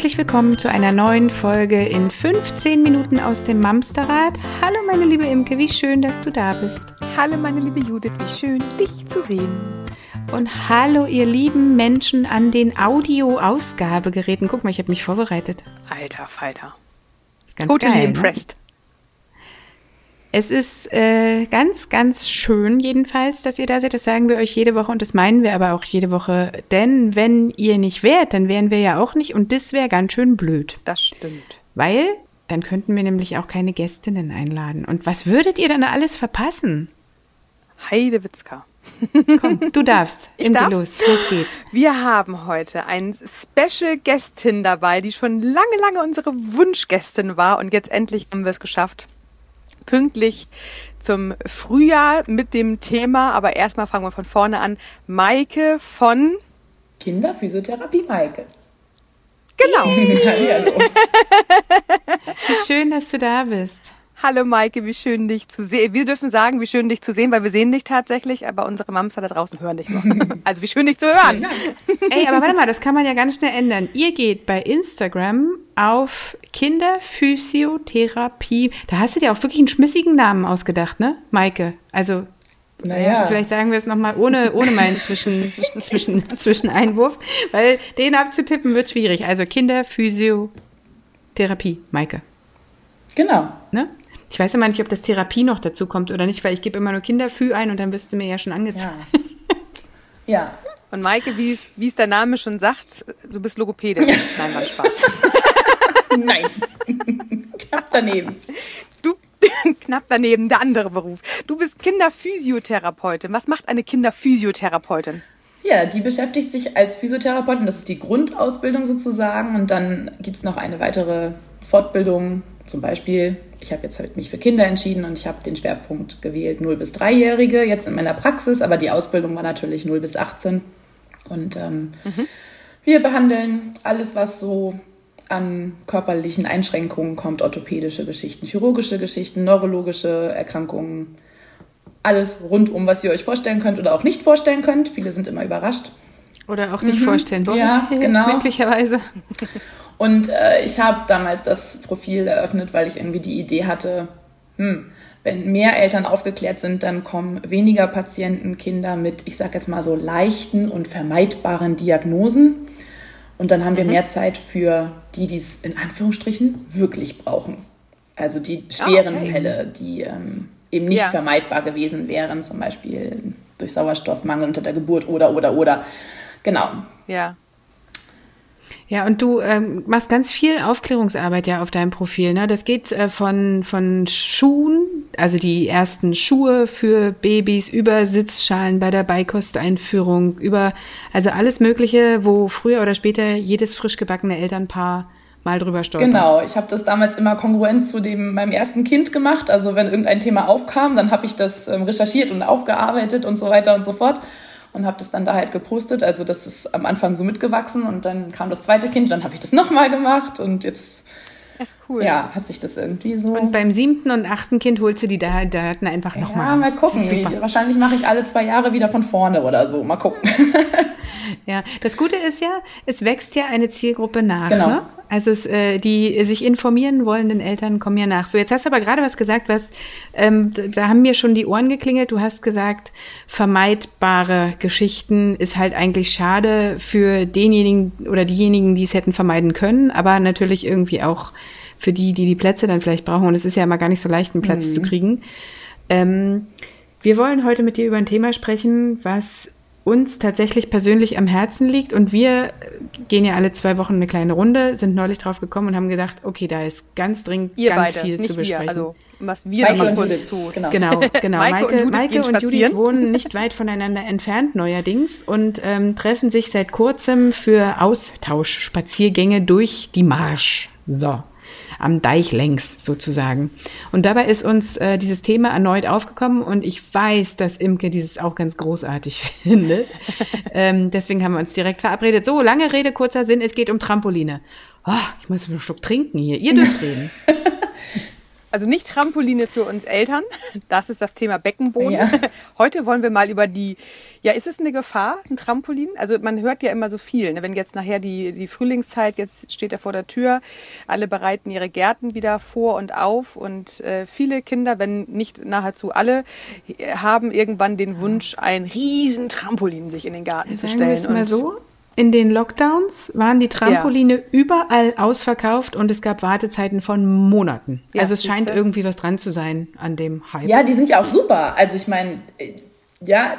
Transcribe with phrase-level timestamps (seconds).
[0.00, 4.38] Herzlich willkommen zu einer neuen Folge in 15 Minuten aus dem Mamsterrad.
[4.62, 6.82] Hallo meine liebe Imke, wie schön, dass du da bist.
[7.18, 9.50] Hallo meine liebe Judith, wie schön, dich zu sehen.
[10.32, 14.48] Und hallo ihr lieben Menschen an den Audio-Ausgabegeräten.
[14.48, 15.64] Guck mal, ich habe mich vorbereitet.
[15.90, 16.74] Alter Falter.
[17.46, 18.12] Ist ganz Totally geil, ne?
[20.32, 23.94] Es ist äh, ganz, ganz schön jedenfalls, dass ihr da seid.
[23.94, 26.52] Das sagen wir euch jede Woche und das meinen wir aber auch jede Woche.
[26.70, 30.12] Denn wenn ihr nicht wärt, dann wären wir ja auch nicht und das wäre ganz
[30.12, 30.78] schön blöd.
[30.84, 31.58] Das stimmt.
[31.74, 32.04] Weil
[32.46, 34.84] dann könnten wir nämlich auch keine Gästinnen einladen.
[34.84, 36.88] Und was würdet ihr dann alles verpassen?
[37.90, 38.64] Heidewitzka.
[39.40, 40.28] Komm, du darfst.
[40.36, 40.70] Ich darf?
[40.70, 41.58] los, los geht's.
[41.72, 47.72] Wir haben heute eine Special Gästin dabei, die schon lange, lange unsere Wunschgästin war und
[47.72, 49.06] jetzt endlich haben wir es geschafft.
[49.86, 50.48] Pünktlich
[50.98, 54.76] zum Frühjahr mit dem Thema, aber erstmal fangen wir von vorne an.
[55.06, 56.36] Maike von
[57.00, 58.46] Kinderphysiotherapie Maike.
[59.56, 59.84] Genau.
[62.46, 63.92] Wie schön, dass du da bist.
[64.22, 65.94] Hallo Maike, wie schön dich zu sehen.
[65.94, 68.92] Wir dürfen sagen, wie schön dich zu sehen, weil wir sehen dich tatsächlich, aber unsere
[68.92, 70.04] Mamster da draußen hören dich noch.
[70.44, 71.46] Also wie schön dich zu hören.
[72.10, 73.88] Ey, aber warte mal, das kann man ja ganz schnell ändern.
[73.94, 78.72] Ihr geht bei Instagram auf Kinderphysiotherapie.
[78.88, 81.72] Da hast du dir auch wirklich einen schmissigen Namen ausgedacht, ne, Maike?
[81.90, 82.26] Also,
[82.84, 87.18] Naja, vielleicht sagen wir es nochmal ohne, ohne meinen Zwischen, Zwischen, Zwischeneinwurf,
[87.52, 89.24] weil den abzutippen wird schwierig.
[89.24, 92.20] Also Kinderphysiotherapie, Maike.
[93.14, 93.48] genau.
[93.72, 93.88] Ne?
[94.30, 96.78] Ich weiß immer nicht, ob das Therapie noch dazu kommt oder nicht, weil ich gebe
[96.78, 98.94] immer nur Kinderfü ein und dann wirst du mir ja schon angezeigt.
[100.26, 100.32] Ja.
[100.32, 100.54] ja.
[100.92, 104.06] Und Maike, wie es, der Name schon sagt, du bist Logopädin.
[104.06, 105.06] Nein, war Spaß.
[106.18, 106.46] Nein.
[107.58, 108.34] Knapp daneben.
[109.00, 109.14] Du,
[109.80, 111.20] knapp daneben, der andere Beruf.
[111.46, 113.32] Du bist Kinderphysiotherapeutin.
[113.32, 115.22] Was macht eine Kinderphysiotherapeutin?
[115.62, 117.66] Ja, die beschäftigt sich als Physiotherapeutin.
[117.66, 119.54] Das ist die Grundausbildung sozusagen.
[119.54, 122.42] Und dann gibt es noch eine weitere Fortbildung.
[122.66, 126.22] Zum Beispiel, ich habe jetzt halt mich für Kinder entschieden und ich habe den Schwerpunkt
[126.22, 128.62] gewählt 0 bis 3-Jährige jetzt in meiner Praxis.
[128.62, 130.62] Aber die Ausbildung war natürlich 0 bis 18.
[131.28, 131.92] Und ähm,
[132.84, 134.78] wir behandeln alles, was so
[135.28, 141.16] an körperlichen Einschränkungen kommt, orthopädische Geschichten, chirurgische Geschichten, neurologische Erkrankungen,
[142.02, 144.88] alles rundum, was ihr euch vorstellen könnt oder auch nicht vorstellen könnt.
[144.88, 145.92] Viele sind immer überrascht.
[146.48, 148.26] Oder auch nicht vorstellen wollt, Ja, genau.
[148.34, 149.00] möglicherweise.
[149.98, 154.08] Und äh, ich habe damals das Profil eröffnet, weil ich irgendwie die Idee hatte,
[154.56, 154.86] hm,
[155.22, 159.82] wenn mehr Eltern aufgeklärt sind, dann kommen weniger Patienten, Kinder mit, ich sage jetzt mal
[159.82, 162.54] so leichten und vermeidbaren Diagnosen.
[163.36, 167.58] Und dann haben wir mehr Zeit für die, die es in Anführungsstrichen wirklich brauchen.
[168.16, 169.30] Also die schweren okay.
[169.32, 171.08] Fälle, die ähm, eben nicht Ja.
[171.10, 175.84] vermeidbar gewesen wären, zum Beispiel durch Sauerstoffmangel unter der Geburt oder, oder, oder.
[176.42, 176.70] Genau.
[177.06, 177.36] Ja.
[178.90, 182.34] Ja, und du ähm, machst ganz viel Aufklärungsarbeit ja auf deinem Profil.
[182.34, 182.48] Ne?
[182.48, 184.80] Das geht äh, von, von Schuhen,
[185.16, 190.72] also die ersten Schuhe für Babys, über Sitzschalen bei der Beikosteinführung, über
[191.12, 195.08] also alles Mögliche, wo früher oder später jedes frisch gebackene Elternpaar
[195.44, 196.10] mal drüber stolpert.
[196.10, 199.50] Genau, ich habe das damals immer kongruent zu dem meinem ersten Kind gemacht.
[199.50, 203.50] Also wenn irgendein Thema aufkam, dann habe ich das ähm, recherchiert und aufgearbeitet und so
[203.50, 204.20] weiter und so fort
[204.72, 206.02] und habe das dann da halt gepostet.
[206.02, 209.34] Also das ist am Anfang so mitgewachsen und dann kam das zweite Kind, dann habe
[209.34, 211.08] ich das nochmal gemacht und jetzt
[211.58, 212.04] Ach, cool.
[212.04, 213.36] ja hat sich das irgendwie so.
[213.36, 216.72] Und beim siebten und achten Kind holst du die da, Daten einfach nochmal ja, mal
[216.72, 217.10] gucken.
[217.10, 219.82] Wie, wahrscheinlich mache ich alle zwei Jahre wieder von vorne oder so.
[219.82, 220.30] Mal gucken.
[221.46, 224.48] Ja, das Gute ist ja, es wächst ja eine Zielgruppe nach.
[224.48, 224.66] Genau.
[224.66, 224.82] Ne?
[225.10, 228.28] Also es, äh, die sich informieren wollenden Eltern kommen ja nach.
[228.28, 229.70] So, jetzt hast du aber gerade was gesagt, was
[230.14, 232.12] ähm, da haben mir schon die Ohren geklingelt.
[232.12, 232.92] Du hast gesagt,
[233.26, 239.90] vermeidbare Geschichten ist halt eigentlich schade für denjenigen oder diejenigen, die es hätten vermeiden können,
[239.90, 241.32] aber natürlich irgendwie auch
[241.76, 243.26] für die, die die Plätze dann vielleicht brauchen.
[243.26, 245.22] Und es ist ja immer gar nicht so leicht, einen Platz zu kriegen.
[245.88, 246.46] Ähm,
[247.02, 249.50] wir wollen heute mit dir über ein Thema sprechen, was
[249.84, 251.92] uns tatsächlich persönlich am Herzen liegt.
[251.92, 252.52] Und wir
[253.08, 256.16] gehen ja alle zwei Wochen eine kleine Runde, sind neulich drauf gekommen und haben gedacht,
[256.22, 258.62] okay, da ist ganz dringend Ihr ganz beide, viel nicht zu besprechen.
[258.64, 258.68] wir.
[258.68, 260.50] Also, was wir und kurz zu.
[260.54, 260.70] genau.
[260.70, 261.38] Genau, genau.
[261.38, 265.96] Maike Maike, und Judith Maike und Judith wohnen nicht weit voneinander entfernt neuerdings und ähm,
[265.96, 270.70] treffen sich seit kurzem für Austauschspaziergänge durch die Marsch.
[270.86, 271.22] So.
[271.80, 273.50] Am Deich längs sozusagen.
[273.92, 278.18] Und dabei ist uns äh, dieses Thema erneut aufgekommen und ich weiß, dass Imke dieses
[278.18, 279.88] auch ganz großartig findet.
[280.52, 282.24] ähm, deswegen haben wir uns direkt verabredet.
[282.24, 284.40] So, lange Rede, kurzer Sinn, es geht um Trampoline.
[284.86, 284.92] Oh,
[285.22, 286.38] ich muss einen Schluck trinken hier.
[286.38, 287.10] Ihr dürft reden.
[288.50, 290.22] Also nicht Trampoline für uns Eltern.
[290.68, 291.92] Das ist das Thema Beckenboden.
[291.92, 292.10] Ja.
[292.58, 293.76] Heute wollen wir mal über die,
[294.22, 295.88] ja, ist es eine Gefahr, ein Trampolin?
[295.96, 297.32] Also man hört ja immer so viel.
[297.32, 297.42] Ne?
[297.42, 300.40] Wenn jetzt nachher die, die Frühlingszeit, jetzt steht er vor der Tür,
[300.86, 305.92] alle bereiten ihre Gärten wieder vor und auf und äh, viele Kinder, wenn nicht nahezu
[305.92, 306.24] alle,
[306.94, 311.02] haben irgendwann den Wunsch, ein riesen Trampolin sich in den Garten Sagen zu stellen.
[311.02, 311.58] Wir mal so,
[312.00, 314.20] in den Lockdowns waren die Trampoline ja.
[314.30, 317.82] überall ausverkauft und es gab Wartezeiten von Monaten.
[317.92, 318.54] Ja, also es scheint du?
[318.54, 320.48] irgendwie was dran zu sein an dem Hype.
[320.48, 321.58] Ja, die sind ja auch super.
[321.58, 322.52] Also ich meine, äh,
[323.02, 323.34] ja,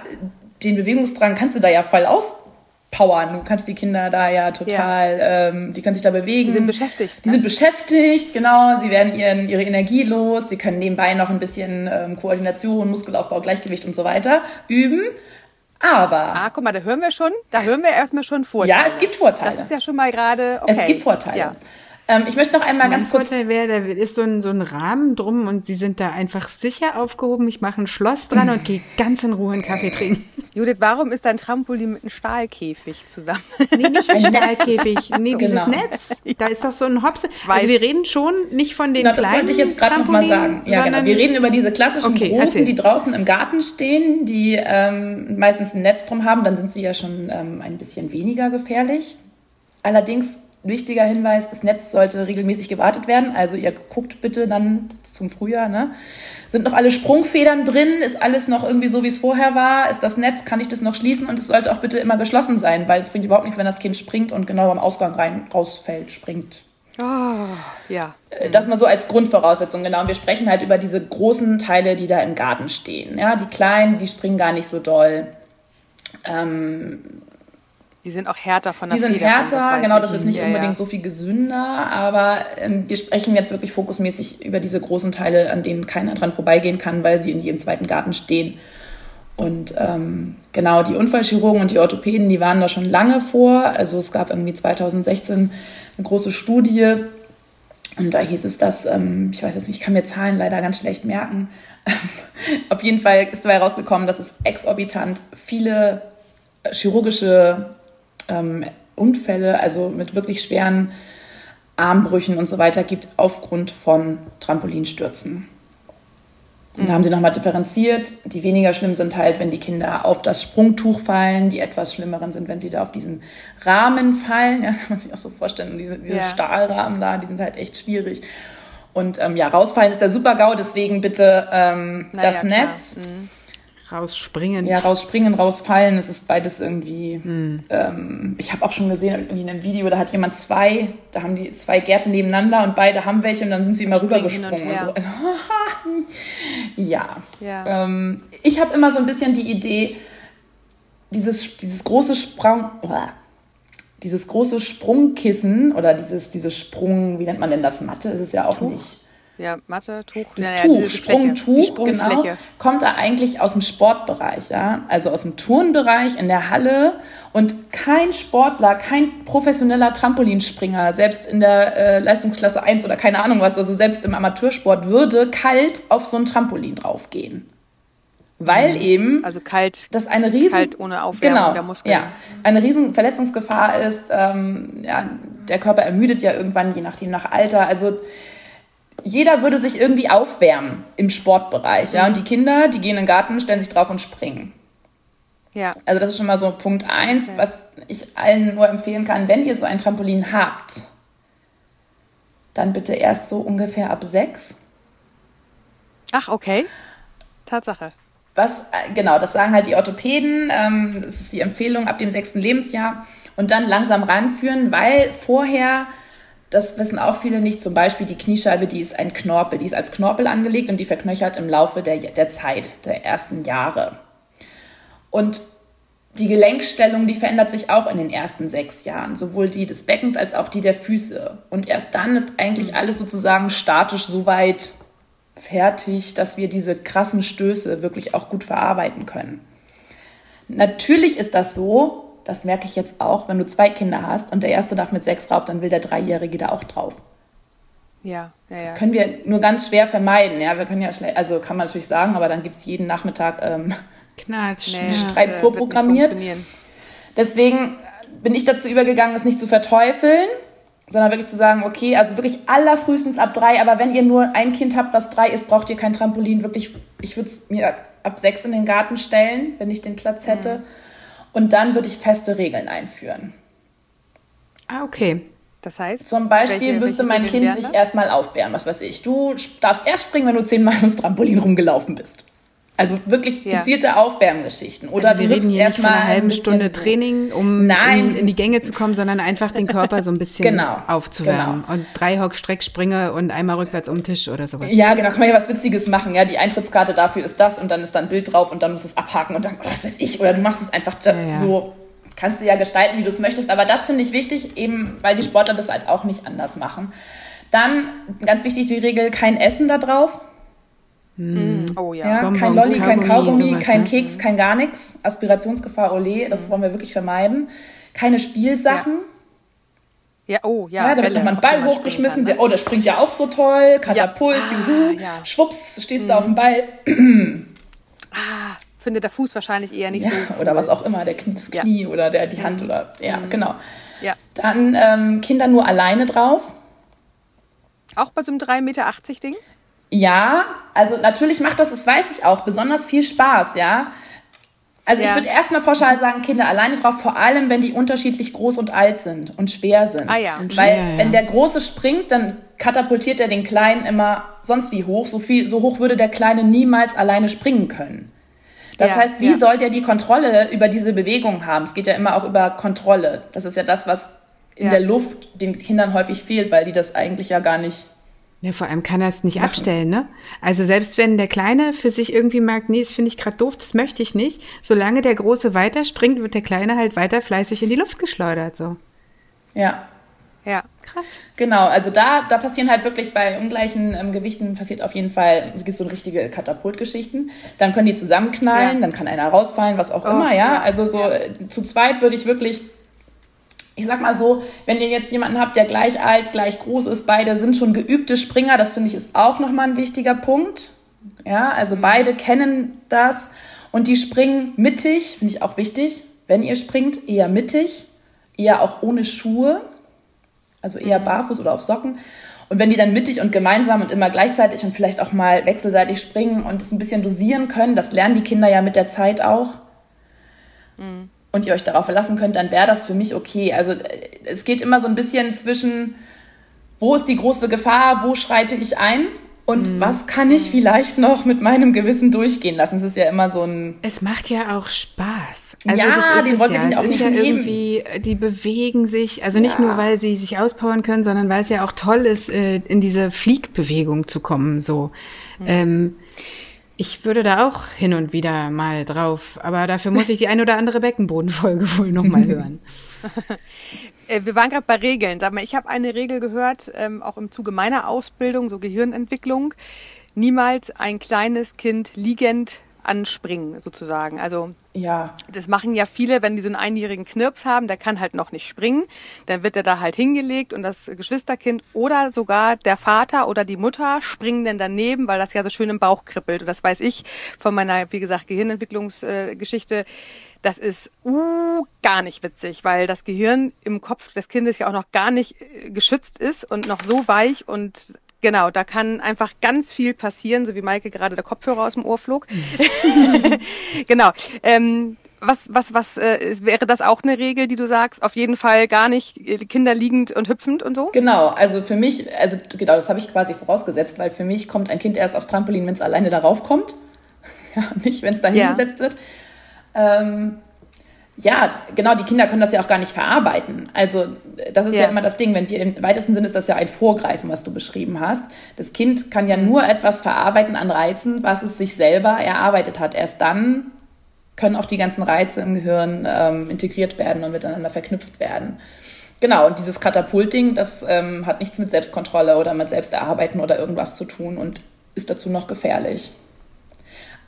[0.62, 3.34] den Bewegungsdrang kannst du da ja voll auspowern.
[3.34, 5.48] Du kannst die Kinder da ja total, ja.
[5.48, 6.50] Ähm, die können sich da bewegen.
[6.50, 7.18] Die sind beschäftigt.
[7.26, 7.34] Die ne?
[7.34, 8.80] sind beschäftigt, genau.
[8.80, 10.50] Sie werden ihren, ihre Energie los.
[10.50, 15.02] Sie können nebenbei noch ein bisschen ähm, Koordination, Muskelaufbau, Gleichgewicht und so weiter üben.
[15.82, 16.34] Aber.
[16.36, 18.84] Ah, guck mal, da hören wir schon, da hören wir erstmal schon Vorteile.
[18.84, 19.52] Ja, es gibt Vorteile.
[19.52, 20.60] Das ist ja schon mal gerade.
[20.62, 20.76] Okay.
[20.78, 21.38] Es gibt Vorteile.
[21.38, 21.56] Ja.
[22.12, 23.30] Ähm, ich möchte noch einmal mein ganz kurz.
[23.30, 26.50] Vorteil wäre, da ist so ein, so ein Rahmen drum und Sie sind da einfach
[26.50, 27.48] sicher aufgehoben.
[27.48, 30.26] Ich mache ein Schloss dran und gehe ganz in Ruhe einen Kaffee trinken.
[30.54, 33.44] Judith, warum ist dein Trampolin mit einem Stahlkäfig zusammen?
[33.78, 35.12] Nee, nicht ein Stahlkäfig.
[35.20, 35.68] Nee, so, dieses genau.
[35.68, 36.10] Netz.
[36.38, 37.22] Da ist doch so ein Hops.
[37.48, 40.08] Also wir reden schon nicht von den genau, kleinen das wollte ich jetzt gerade noch
[40.08, 40.64] mal sagen.
[40.66, 41.06] Ja, genau.
[41.06, 42.66] Wir reden über diese klassischen okay, großen, erzähl.
[42.66, 46.44] die draußen im Garten stehen, die ähm, meistens ein Netz drum haben.
[46.44, 49.16] Dann sind sie ja schon ähm, ein bisschen weniger gefährlich.
[49.84, 53.36] Allerdings wichtiger Hinweis, das Netz sollte regelmäßig gewartet werden.
[53.36, 55.92] Also ihr guckt bitte dann zum Frühjahr, ne?
[56.48, 58.02] Sind noch alle Sprungfedern drin?
[58.02, 59.90] Ist alles noch irgendwie so, wie es vorher war?
[59.90, 60.44] Ist das Netz?
[60.44, 61.28] Kann ich das noch schließen?
[61.28, 63.80] Und es sollte auch bitte immer geschlossen sein, weil es bringt überhaupt nichts, wenn das
[63.80, 66.64] Kind springt und genau am Ausgang rein rausfällt, springt.
[67.02, 67.48] Oh,
[67.88, 68.16] ja.
[68.30, 70.02] Äh, das mal so als Grundvoraussetzung, genau.
[70.02, 73.18] Und wir sprechen halt über diese großen Teile, die da im Garten stehen.
[73.18, 75.28] Ja, die kleinen, die springen gar nicht so doll.
[76.26, 77.22] Ähm,
[78.04, 80.46] die sind auch härter von der Die sind Feder härter, genau, das ist nicht ja,
[80.46, 80.78] unbedingt ja.
[80.78, 85.62] so viel gesünder, aber ähm, wir sprechen jetzt wirklich fokusmäßig über diese großen Teile, an
[85.62, 88.58] denen keiner dran vorbeigehen kann, weil sie in jedem zweiten Garten stehen.
[89.38, 93.64] Und ähm, genau, die Unfallchirurgen und die Orthopäden, die waren da schon lange vor.
[93.64, 95.52] Also es gab irgendwie 2016
[95.98, 96.96] eine große Studie
[97.98, 100.62] und da hieß es, dass, ähm, ich weiß jetzt nicht, ich kann mir Zahlen leider
[100.62, 101.50] ganz schlecht merken.
[102.70, 106.02] Auf jeden Fall ist dabei rausgekommen, dass es exorbitant viele
[106.72, 107.72] chirurgische
[108.32, 110.92] ähm, Unfälle, also mit wirklich schweren
[111.76, 115.48] Armbrüchen und so weiter gibt aufgrund von Trampolinstürzen.
[116.78, 118.34] Und da haben sie nochmal differenziert.
[118.34, 121.50] Die weniger schlimm sind halt, wenn die Kinder auf das Sprungtuch fallen.
[121.50, 123.24] Die etwas schlimmeren sind, wenn sie da auf diesen
[123.64, 124.64] Rahmen fallen.
[124.64, 125.78] Ja, kann man sich auch so vorstellen.
[125.78, 126.30] diese, diese ja.
[126.30, 128.22] Stahlrahmen da, die sind halt echt schwierig.
[128.94, 132.96] Und ähm, ja, rausfallen ist der Super-GAU, deswegen bitte ähm, naja, das Netz.
[132.96, 133.30] Mhm.
[133.92, 134.66] Rausspringen.
[134.66, 137.20] Ja, rausspringen, rausfallen, es ist beides irgendwie.
[137.22, 137.64] Hm.
[137.70, 141.24] Ähm, ich habe auch schon gesehen, irgendwie in einem Video, da hat jemand zwei, da
[141.24, 144.78] haben die zwei Gärten nebeneinander und beide haben welche und dann sind sie immer rübergesprungen
[144.78, 144.98] und, und,
[146.76, 146.82] so.
[146.82, 147.18] ja.
[147.40, 147.84] ja.
[147.84, 149.98] Ähm, ich habe immer so ein bisschen die Idee,
[151.10, 152.70] dieses, dieses große Sprung,
[154.04, 157.82] dieses große Sprungkissen oder dieses, dieses Sprung, wie nennt man denn das?
[157.82, 158.72] Matte ist es ja auch Tuch.
[158.72, 159.01] nicht
[159.42, 160.26] ja, Matte, Tuch.
[160.36, 162.24] Das ja, Tuch, ja, Sprungtuch, genau,
[162.58, 167.00] kommt da eigentlich aus dem Sportbereich, ja, also aus dem Turnbereich in der Halle
[167.34, 173.42] und kein Sportler, kein professioneller Trampolinspringer, selbst in der äh, Leistungsklasse 1 oder keine Ahnung
[173.42, 177.50] was, also selbst im Amateursport würde kalt auf so ein Trampolin draufgehen.
[178.44, 178.82] Weil mhm.
[178.82, 181.94] eben also kalt, das eine riesen kalt ohne Aufwärmung genau, der Muskeln.
[181.94, 182.12] Ja,
[182.44, 184.00] eine riesen Verletzungsgefahr ist.
[184.10, 185.10] Ähm, ja,
[185.48, 187.68] der Körper ermüdet ja irgendwann, je nachdem nach Alter.
[187.68, 188.00] Also
[189.04, 192.08] jeder würde sich irgendwie aufwärmen im Sportbereich, ja.
[192.08, 194.54] Und die Kinder, die gehen in den Garten, stellen sich drauf und springen.
[195.54, 195.74] Ja.
[195.86, 197.38] Also das ist schon mal so Punkt eins, okay.
[197.38, 200.84] was ich allen nur empfehlen kann, wenn ihr so ein Trampolin habt,
[202.54, 204.58] dann bitte erst so ungefähr ab sechs.
[206.12, 206.66] Ach, okay.
[207.46, 207.92] Tatsache.
[208.36, 210.50] Was, äh, genau, das sagen halt die Orthopäden.
[210.52, 213.06] Ähm, das ist die Empfehlung ab dem sechsten Lebensjahr.
[213.36, 215.88] Und dann langsam ranführen, weil vorher
[216.52, 217.64] das wissen auch viele nicht.
[217.64, 219.58] Zum Beispiel die Kniescheibe, die ist ein Knorpel.
[219.58, 223.44] Die ist als Knorpel angelegt und die verknöchert im Laufe der, der Zeit, der ersten
[223.46, 223.98] Jahre.
[225.10, 225.42] Und
[226.18, 230.18] die Gelenkstellung, die verändert sich auch in den ersten sechs Jahren, sowohl die des Beckens
[230.18, 231.38] als auch die der Füße.
[231.50, 234.72] Und erst dann ist eigentlich alles sozusagen statisch so weit
[235.38, 239.40] fertig, dass wir diese krassen Stöße wirklich auch gut verarbeiten können.
[240.50, 244.44] Natürlich ist das so, das merke ich jetzt auch, wenn du zwei Kinder hast und
[244.44, 247.02] der erste darf mit sechs drauf, dann will der Dreijährige da auch drauf.
[248.04, 248.64] Ja, ja, ja.
[248.64, 250.42] Das können wir nur ganz schwer vermeiden.
[250.42, 252.88] Ja, wir können ja schnell, also kann man natürlich sagen, aber dann gibt es jeden
[252.88, 253.74] Nachmittag ähm,
[254.18, 256.16] Knatsch, nee, Streit äh, vorprogrammiert.
[257.16, 257.78] Deswegen
[258.24, 260.30] bin ich dazu übergegangen, es nicht zu verteufeln.
[260.92, 264.52] sondern wirklich zu sagen, okay, also wirklich allerfrühestens ab drei, aber wenn ihr nur ein
[264.52, 266.44] Kind habt, was drei ist, braucht ihr kein Trampolin.
[266.44, 270.28] Wirklich, ich würde es mir ab sechs in den Garten stellen, wenn ich den Platz
[270.28, 270.56] hätte.
[270.56, 270.64] Mhm.
[271.34, 273.34] Und dann würde ich feste Regeln einführen.
[274.68, 275.22] Ah, okay.
[275.62, 276.08] Das heißt?
[276.10, 279.04] Zum Beispiel welche, müsste mein Kind sich erstmal aufwärmen, was weiß ich.
[279.04, 282.26] Du darfst erst springen, wenn du zehnmal ums Trampolin rumgelaufen bist.
[282.82, 283.96] Also wirklich gezielte ja.
[283.98, 284.90] Aufwärmgeschichten.
[284.90, 286.82] Oder also wir du reden hier nicht von einer halben Stunde so.
[286.82, 290.44] Training, um in, in, die Gänge zu kommen, sondern einfach den Körper so ein bisschen
[290.44, 290.78] genau.
[290.88, 291.62] aufzuwärmen.
[291.62, 291.74] Genau.
[291.74, 294.68] Und drei Hock Strecksprünge und einmal rückwärts um den Tisch oder sowas.
[294.72, 296.16] Ja, genau, kann man ja was Witziges machen.
[296.16, 298.72] Ja, die Eintrittskarte dafür ist das und dann ist da ein Bild drauf und dann
[298.72, 300.96] musst du es abhaken und dann, oder was weiß ich, oder du machst es einfach
[301.04, 301.38] ja, ja.
[301.38, 301.74] so
[302.16, 303.50] kannst du ja gestalten, wie du es möchtest.
[303.50, 306.94] Aber das finde ich wichtig, eben weil die Sportler das halt auch nicht anders machen.
[307.52, 307.90] Dann
[308.26, 310.20] ganz wichtig die Regel, kein Essen da drauf.
[311.18, 311.66] Mm.
[311.76, 312.08] Oh ja.
[312.08, 313.88] ja kein Lolli, kein Kaugummi, sowas, kein ne?
[313.88, 314.98] Keks, kein gar nichts.
[315.04, 317.50] Aspirationsgefahr, ole, das wollen wir wirklich vermeiden.
[317.94, 318.94] Keine Spielsachen.
[318.94, 319.12] Ja.
[320.28, 320.88] Ja, oh, ja.
[320.88, 322.20] ja da wird nochmal ein Ball hochgeschmissen.
[322.20, 322.34] Kann, ne?
[322.36, 323.80] der, oh, das springt ja auch so toll.
[323.82, 324.58] Katapult, ja.
[324.58, 324.98] juhu.
[324.98, 325.26] Ah, ja.
[325.26, 326.10] Schwupps, stehst mhm.
[326.10, 326.64] du auf dem Ball.
[328.12, 330.34] ah, findet der Fuß wahrscheinlich eher nicht ja, so.
[330.34, 330.42] Cool.
[330.42, 332.68] Oder was auch immer, der Knie, das Knie oder der, die Hand mhm.
[332.68, 333.30] oder, ja, mhm.
[333.30, 333.56] genau.
[334.02, 334.14] Ja.
[334.36, 336.54] Dann ähm, Kinder nur alleine drauf.
[337.96, 338.92] Auch bei so einem 3,80 Meter
[339.22, 339.36] Ding?
[339.92, 343.92] Ja, also natürlich macht das, das weiß ich auch, besonders viel Spaß, ja.
[344.86, 345.10] Also ja.
[345.10, 348.74] ich würde erstmal pauschal sagen, Kinder alleine drauf, vor allem wenn die unterschiedlich groß und
[348.74, 350.10] alt sind und schwer sind.
[350.10, 350.38] Ah ja.
[350.38, 354.84] Und Weil schwer, wenn der Große springt, dann katapultiert er den Kleinen immer sonst wie
[354.86, 355.08] hoch.
[355.08, 358.12] So viel, so hoch würde der Kleine niemals alleine springen können.
[358.78, 359.38] Das ja, heißt, wie ja.
[359.38, 361.64] soll der die Kontrolle über diese Bewegung haben?
[361.64, 363.22] Es geht ja immer auch über Kontrolle.
[363.34, 364.10] Das ist ja das, was
[364.56, 367.86] in der Luft den Kindern häufig fehlt, weil die das eigentlich ja gar nicht
[368.42, 369.46] ja, vor allem kann er es nicht machen.
[369.46, 370.08] abstellen, ne?
[370.42, 373.56] Also selbst wenn der Kleine für sich irgendwie merkt, nee, das finde ich gerade doof,
[373.56, 377.70] das möchte ich nicht, solange der Große weiterspringt, wird der Kleine halt weiter fleißig in
[377.70, 378.78] die Luft geschleudert, so.
[379.54, 379.88] Ja.
[380.44, 380.64] Ja.
[380.82, 381.18] Krass.
[381.36, 385.54] Genau, also da, da passieren halt wirklich bei ungleichen ähm, Gewichten passiert auf jeden Fall,
[385.56, 387.30] es gibt so richtige Katapultgeschichten.
[387.60, 388.82] Dann können die zusammenknallen, ja.
[388.82, 390.56] dann kann einer rausfallen, was auch oh, immer, ja.
[390.56, 390.62] ja.
[390.62, 391.12] Also so ja.
[391.12, 392.62] Äh, zu zweit würde ich wirklich
[393.76, 397.08] ich sag mal so, wenn ihr jetzt jemanden habt, der gleich alt, gleich groß ist,
[397.08, 400.72] beide sind schon geübte Springer, das finde ich ist auch nochmal ein wichtiger Punkt.
[401.26, 403.30] Ja, also beide kennen das
[403.72, 406.04] und die springen mittig, finde ich auch wichtig.
[406.28, 407.88] Wenn ihr springt, eher mittig,
[408.38, 409.62] eher auch ohne Schuhe,
[410.62, 411.06] also eher mhm.
[411.06, 411.98] barfuß oder auf Socken.
[412.50, 416.00] Und wenn die dann mittig und gemeinsam und immer gleichzeitig und vielleicht auch mal wechselseitig
[416.00, 419.22] springen und es ein bisschen dosieren können, das lernen die Kinder ja mit der Zeit
[419.22, 419.56] auch.
[420.78, 423.54] Mhm und ihr euch darauf verlassen könnt, dann wäre das für mich okay.
[423.54, 425.96] Also äh, es geht immer so ein bisschen zwischen,
[426.80, 429.08] wo ist die große Gefahr, wo schreite ich ein
[429.46, 429.80] und mhm.
[429.80, 432.78] was kann ich vielleicht noch mit meinem Gewissen durchgehen lassen.
[432.78, 433.76] Es ist ja immer so ein...
[433.82, 435.58] Es macht ja auch Spaß.
[435.68, 436.80] Also ja, den wollen wir ja.
[436.80, 439.66] auch nicht ja irgendwie, Die bewegen sich, also nicht ja.
[439.66, 442.82] nur, weil sie sich auspowern können, sondern weil es ja auch toll ist, äh, in
[442.82, 444.60] diese Fliegbewegung zu kommen.
[444.60, 444.92] So.
[445.40, 445.46] Mhm.
[445.48, 445.96] Ähm,
[446.82, 450.42] ich würde da auch hin und wieder mal drauf, aber dafür muss ich die ein
[450.42, 452.60] oder andere Beckenbodenfolge wohl nochmal hören.
[454.08, 455.20] Äh, wir waren gerade bei Regeln.
[455.20, 459.54] Sag mal, ich habe eine Regel gehört, ähm, auch im Zuge meiner Ausbildung, so Gehirnentwicklung.
[460.16, 464.20] Niemals ein kleines Kind liegend anspringen, sozusagen.
[464.20, 465.16] Also ja.
[465.32, 468.32] Das machen ja viele, wenn die so einen einjährigen Knirps haben, der kann halt noch
[468.32, 468.84] nicht springen,
[469.26, 473.58] dann wird er da halt hingelegt und das Geschwisterkind oder sogar der Vater oder die
[473.58, 476.42] Mutter springen dann daneben, weil das ja so schön im Bauch kribbelt.
[476.42, 477.04] Und das weiß ich
[477.38, 479.86] von meiner, wie gesagt, Gehirnentwicklungsgeschichte.
[480.42, 484.74] Das ist uh, gar nicht witzig, weil das Gehirn im Kopf des Kindes ja auch
[484.74, 489.34] noch gar nicht äh, geschützt ist und noch so weich und Genau, da kann einfach
[489.42, 492.28] ganz viel passieren, so wie Maike gerade der Kopfhörer aus dem Ohr flog.
[493.88, 494.12] genau.
[494.44, 498.02] Ähm, was, was, was äh, wäre das auch eine Regel, die du sagst?
[498.02, 500.88] Auf jeden Fall gar nicht äh, Kinder liegend und hüpfend und so?
[500.94, 504.70] Genau, also für mich, also genau, das habe ich quasi vorausgesetzt, weil für mich kommt
[504.70, 506.74] ein Kind erst aufs Trampolin, wenn es alleine darauf kommt.
[507.56, 508.86] ja, nicht, wenn es da hingesetzt ja.
[508.86, 508.96] wird.
[509.74, 510.40] Ähm,
[511.18, 513.70] ja, genau, die Kinder können das ja auch gar nicht verarbeiten.
[513.74, 514.08] Also
[514.54, 514.82] das ist ja.
[514.82, 514.88] ja.
[514.88, 517.54] immer das Ding, wenn wir im weitesten Sinne ist das ja ein Vorgreifen, was du
[517.54, 518.24] beschrieben hast.
[518.56, 519.46] Das Kind kann ja mhm.
[519.46, 522.96] nur etwas verarbeiten an Reizen, was es sich selber erarbeitet hat.
[522.96, 523.68] Erst dann
[524.36, 528.58] können auch die ganzen Reize im Gehirn ähm, integriert werden und miteinander verknüpft werden.
[529.20, 533.96] Genau, und dieses Katapulting, das ähm, hat nichts mit Selbstkontrolle oder mit Selbsterarbeiten oder irgendwas
[533.96, 534.62] zu tun und
[534.96, 536.12] ist dazu noch gefährlich.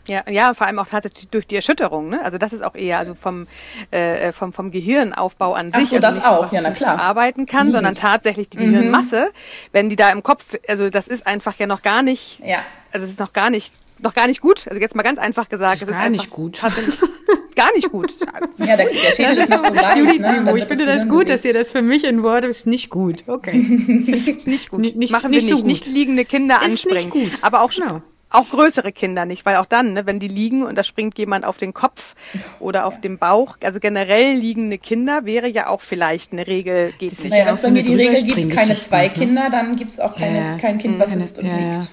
[0.08, 2.10] Ja, ja, vor allem auch tatsächlich durch die Erschütterung.
[2.10, 2.20] Ne?
[2.24, 3.48] Also das ist auch eher also vom,
[3.92, 5.76] äh, vom, vom Gehirnaufbau an sich.
[5.76, 7.00] Ach so, also das nicht, auch, ja, na klar.
[7.00, 7.74] Arbeiten kann, Liegend.
[7.74, 8.72] sondern tatsächlich die mhm.
[8.74, 9.32] Gehirnmasse,
[9.72, 12.60] wenn die da im Kopf, also das ist einfach ja noch gar nicht, ja.
[12.92, 14.68] also es ist noch gar nicht noch gar nicht gut.
[14.68, 16.58] Also jetzt mal ganz einfach gesagt, das ist, gar nicht gut.
[16.58, 17.00] Tatsächlich
[17.56, 18.12] gar nicht gut.
[18.58, 19.98] Ja, der, der Schädel ist noch so leicht.
[19.98, 20.54] Judith, ne?
[20.58, 23.24] ich finde das gut, dass ihr das für mich in Worte ist nicht gut.
[23.28, 23.58] Okay.
[24.08, 24.82] ist nicht gut.
[24.82, 25.86] Nicht- Machen nicht wir so nicht.
[25.86, 25.86] gut.
[25.86, 27.10] Nicht liegende Kinder Ist nicht anspringen.
[27.12, 27.32] gut.
[27.42, 28.02] Aber auch Genau.
[28.34, 31.46] Auch größere Kinder nicht, weil auch dann, ne, wenn die liegen und da springt jemand
[31.46, 32.16] auf den Kopf
[32.60, 37.12] oder auf den Bauch, also generell liegende Kinder wäre ja auch vielleicht eine Regel, geht
[37.20, 37.30] nicht.
[37.30, 39.14] Naja, ja wenn es bei mir die Regel gibt, keine zwei ne?
[39.14, 40.58] Kinder, dann gibt es auch keine, Ja, ja.
[40.58, 41.72] kein Kind, was sitzt und ja, ja.
[41.78, 41.90] liegt.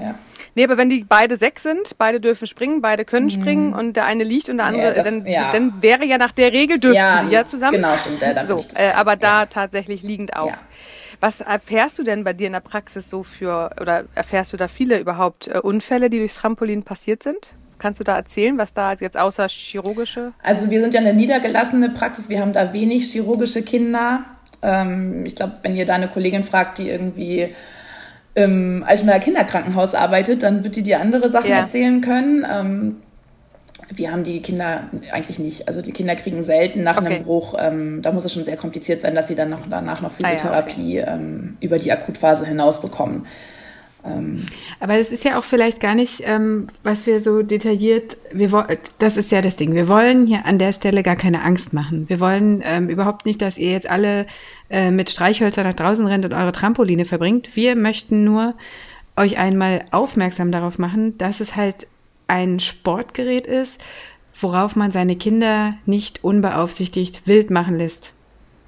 [0.00, 0.14] Ja.
[0.54, 4.06] Nee, aber wenn die beide sechs sind, beide dürfen springen, beide können springen und der
[4.06, 4.96] eine liegt und der andere, Mhm.
[4.96, 5.52] Ja, das- dann, ja.
[5.52, 7.76] dann wäre ja nach der Regel dürften sie ja zusammen.
[7.76, 8.20] Genau, stimmt.
[8.22, 9.46] Ja, dann So, äh, aber da ja.
[9.46, 10.52] tatsächlich liegend auch.
[11.20, 14.68] Was erfährst du denn bei dir in der Praxis so für, oder erfährst du da
[14.68, 17.52] viele überhaupt äh, Unfälle, die durchs Trampolin passiert sind?
[17.78, 20.32] Kannst du da erzählen, was da jetzt außer chirurgische?
[20.42, 24.24] Also wir sind ja eine niedergelassene Praxis, wir haben da wenig chirurgische Kinder.
[24.62, 27.54] Ähm, ich glaube, wenn ihr da eine Kollegin fragt, die irgendwie
[28.34, 31.60] im Altenaer Kinderkrankenhaus arbeitet, dann wird die dir andere Sachen Ja.
[31.60, 32.44] erzählen können.
[33.90, 35.68] Ähm, wir haben die Kinder eigentlich nicht.
[35.68, 37.06] Also die Kinder kriegen selten nach Okay.
[37.06, 37.54] einem Bruch.
[37.58, 40.14] Ähm, da muss es schon sehr kompliziert sein, dass sie dann noch, danach noch Ah
[40.22, 43.26] ja, Physiotherapie ähm, über die Akutphase hinaus bekommen.
[44.78, 48.68] Aber es ist ja auch vielleicht gar nicht, ähm, was wir so detailliert, wir
[49.00, 49.74] das ist ja das Ding.
[49.74, 52.08] Wir wollen hier an der Stelle gar keine Angst machen.
[52.08, 54.26] Wir wollen ähm, überhaupt nicht, dass ihr jetzt alle
[54.70, 57.56] äh, mit Streichhölzer nach draußen rennt und eure Trampoline verbringt.
[57.56, 58.54] Wir möchten nur
[59.16, 61.88] euch einmal aufmerksam darauf machen, dass es halt
[62.28, 63.80] ein Sportgerät ist,
[64.40, 68.12] worauf man seine Kinder nicht unbeaufsichtigt wild machen lässt.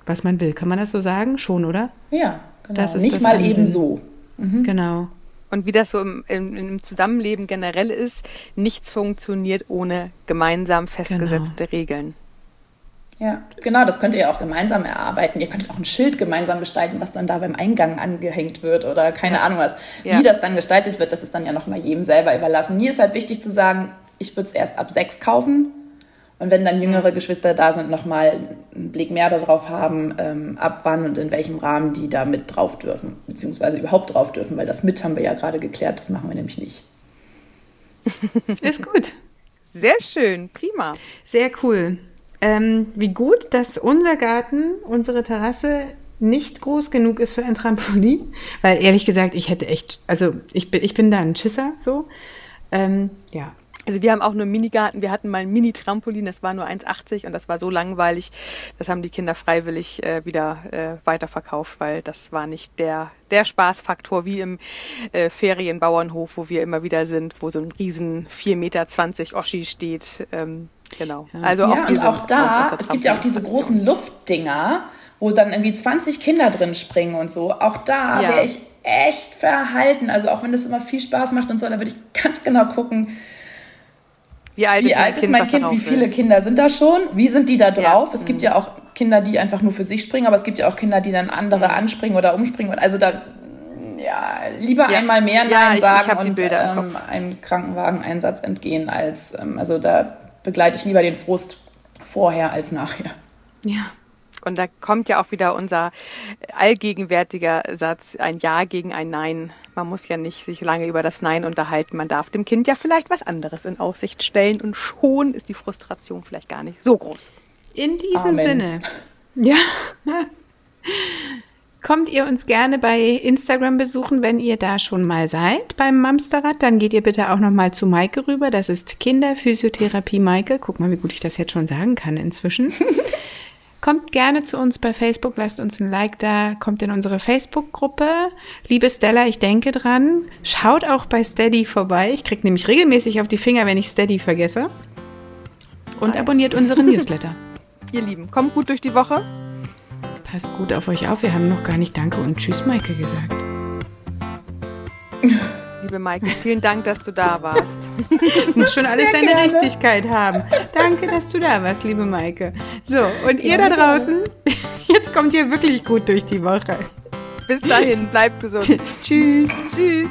[0.06, 0.54] Was man will.
[0.54, 1.36] Kann man das so sagen?
[1.38, 1.90] Schon, oder?
[2.10, 2.80] Ja, genau.
[2.80, 3.52] Das ist nicht das mal Ansinnen.
[3.52, 4.00] eben so.
[4.38, 5.08] Genau.
[5.50, 11.72] Und wie das so im, im, im Zusammenleben generell ist, nichts funktioniert ohne gemeinsam festgesetzte
[11.72, 12.14] Regeln.
[13.20, 15.40] Ja, genau, das könnt ihr ja auch gemeinsam erarbeiten.
[15.40, 19.10] Ihr könnt auch ein Schild gemeinsam gestalten, was dann da beim Eingang angehängt wird oder
[19.10, 19.75] keine Ahnung was.
[20.04, 20.18] Ja.
[20.18, 22.76] Wie das dann gestaltet wird, das ist dann ja nochmal jedem selber überlassen.
[22.76, 25.72] Mir ist halt wichtig zu sagen, ich würde es erst ab sechs kaufen.
[26.38, 28.38] Und wenn dann jüngere Geschwister da sind, nochmal
[28.72, 32.54] einen Blick mehr darauf haben, ähm, ab wann und in welchem Rahmen die da mit
[32.54, 36.11] drauf dürfen, beziehungsweise überhaupt drauf dürfen, weil das mit haben wir ja gerade geklärt, das
[36.11, 36.85] machen wir nämlich nicht.
[38.61, 39.14] Ist gut.
[39.72, 40.92] Sehr schön, prima.
[41.24, 41.98] Sehr cool.
[42.40, 45.87] Ähm, wie gut, dass unser Garten, unsere Terrasse
[46.20, 48.33] nicht groß genug ist für ein Trampolin.
[48.62, 52.09] Weil ehrlich gesagt, ich hätte echt, also ich bin, ich bin da ein Schisser so.
[52.70, 53.53] Ähm, ja.
[53.87, 55.01] Also wir haben auch nur einen Minigarten.
[55.01, 58.31] Wir hatten mal ein Mini-Trampolin, das war nur 1,80 und das war so langweilig.
[58.79, 63.46] Das haben die Kinder freiwillig äh, wieder äh, weiterverkauft, weil das war nicht der, der
[63.46, 64.59] Spaßfaktor wie im
[65.12, 68.87] äh, Ferienbauernhof, wo wir immer wieder sind, wo so ein riesen 4,20 Meter
[69.38, 70.29] Oschi steht.
[70.33, 71.27] Ähm, genau.
[71.42, 74.85] Also auch ja, und auch da, es gibt ja auch diese großen Luftdinger,
[75.20, 77.53] wo dann irgendwie 20 Kinder drin springen und so.
[77.53, 78.29] Auch da Ja.
[78.29, 80.09] wäre ich echt verhalten.
[80.11, 82.66] Also auch wenn das immer viel Spaß macht und so, da würde ich ganz genau
[82.66, 83.18] gucken,
[84.55, 86.11] Wie alt wie ist mein alt ist Kind, mein was Kind, wie viele will?
[86.11, 88.09] Kinder sind da schon, wie sind die da drauf.
[88.09, 88.14] Ja.
[88.14, 90.68] Es gibt ja auch Kinder, die einfach nur für sich springen, aber es gibt ja
[90.68, 92.72] auch Kinder, die dann andere anspringen oder umspringen.
[92.72, 93.22] Und Also da,
[93.98, 94.98] ja, lieber Ja.
[94.98, 99.59] einmal mehr Ja, Nein ich- ich sagen die und ähm, einem Krankenwageneinsatz entgehen, als, ähm,
[99.59, 101.59] also da begleite ich lieber den Frust
[102.05, 103.11] vorher als nachher.
[103.62, 103.90] Ja.
[104.44, 105.90] Und da kommt ja auch wieder unser
[106.57, 109.53] allgegenwärtiger Satz, ein Ja gegen ein Nein.
[109.74, 111.96] Man muss ja nicht sich lange über das Nein unterhalten.
[111.96, 115.55] Man darf dem Kind ja vielleicht was anderes in Aussicht stellen und schon ist die
[115.55, 117.31] Frustration vielleicht gar nicht so groß.
[117.74, 118.46] In diesem Amen.
[118.46, 118.81] Sinne.
[119.40, 119.55] Ja.
[121.88, 126.62] Kommt ihr uns gerne bei Instagram besuchen, wenn ihr da schon mal seid beim Mamsterrad.
[126.62, 128.51] Dann geht ihr bitte auch noch mal zu Maike rüber.
[128.51, 130.59] Das ist Kinderphysiotherapie Maike.
[130.59, 132.74] Guck mal, wie gut ich das jetzt schon sagen kann inzwischen.
[133.81, 138.07] Kommt gerne zu uns bei Facebook, lasst uns ein Like da, kommt in unsere Facebook-Gruppe.
[138.66, 140.24] Liebe Stella, ich denke dran.
[140.42, 142.11] Schaut auch bei Steady vorbei.
[142.12, 144.68] Ich kriege nämlich regelmäßig auf die Finger, wenn ich Steady vergesse.
[146.01, 147.35] Und abonniert unsere Newsletter.
[147.92, 149.24] Ihr Lieben, kommt gut durch die Woche.
[150.30, 151.22] Passt gut auf euch auf.
[151.22, 153.34] Wir haben noch gar nicht Danke und Tschüss, Maike, gesagt.
[155.82, 157.88] Liebe Maike, vielen Dank, dass du da warst.
[158.54, 159.44] Muss schon alles Sehr seine gerne.
[159.44, 160.42] Richtigkeit haben.
[160.74, 162.52] Danke, dass du da warst, liebe Maike.
[162.84, 163.76] So, und ihr da Gerne.
[163.76, 164.16] draußen,
[164.88, 166.76] jetzt kommt ihr wirklich gut durch die Woche.
[167.46, 168.66] Bis dahin, bleibt gesund.
[169.02, 169.48] Tschüss.
[169.74, 170.10] Tschüss.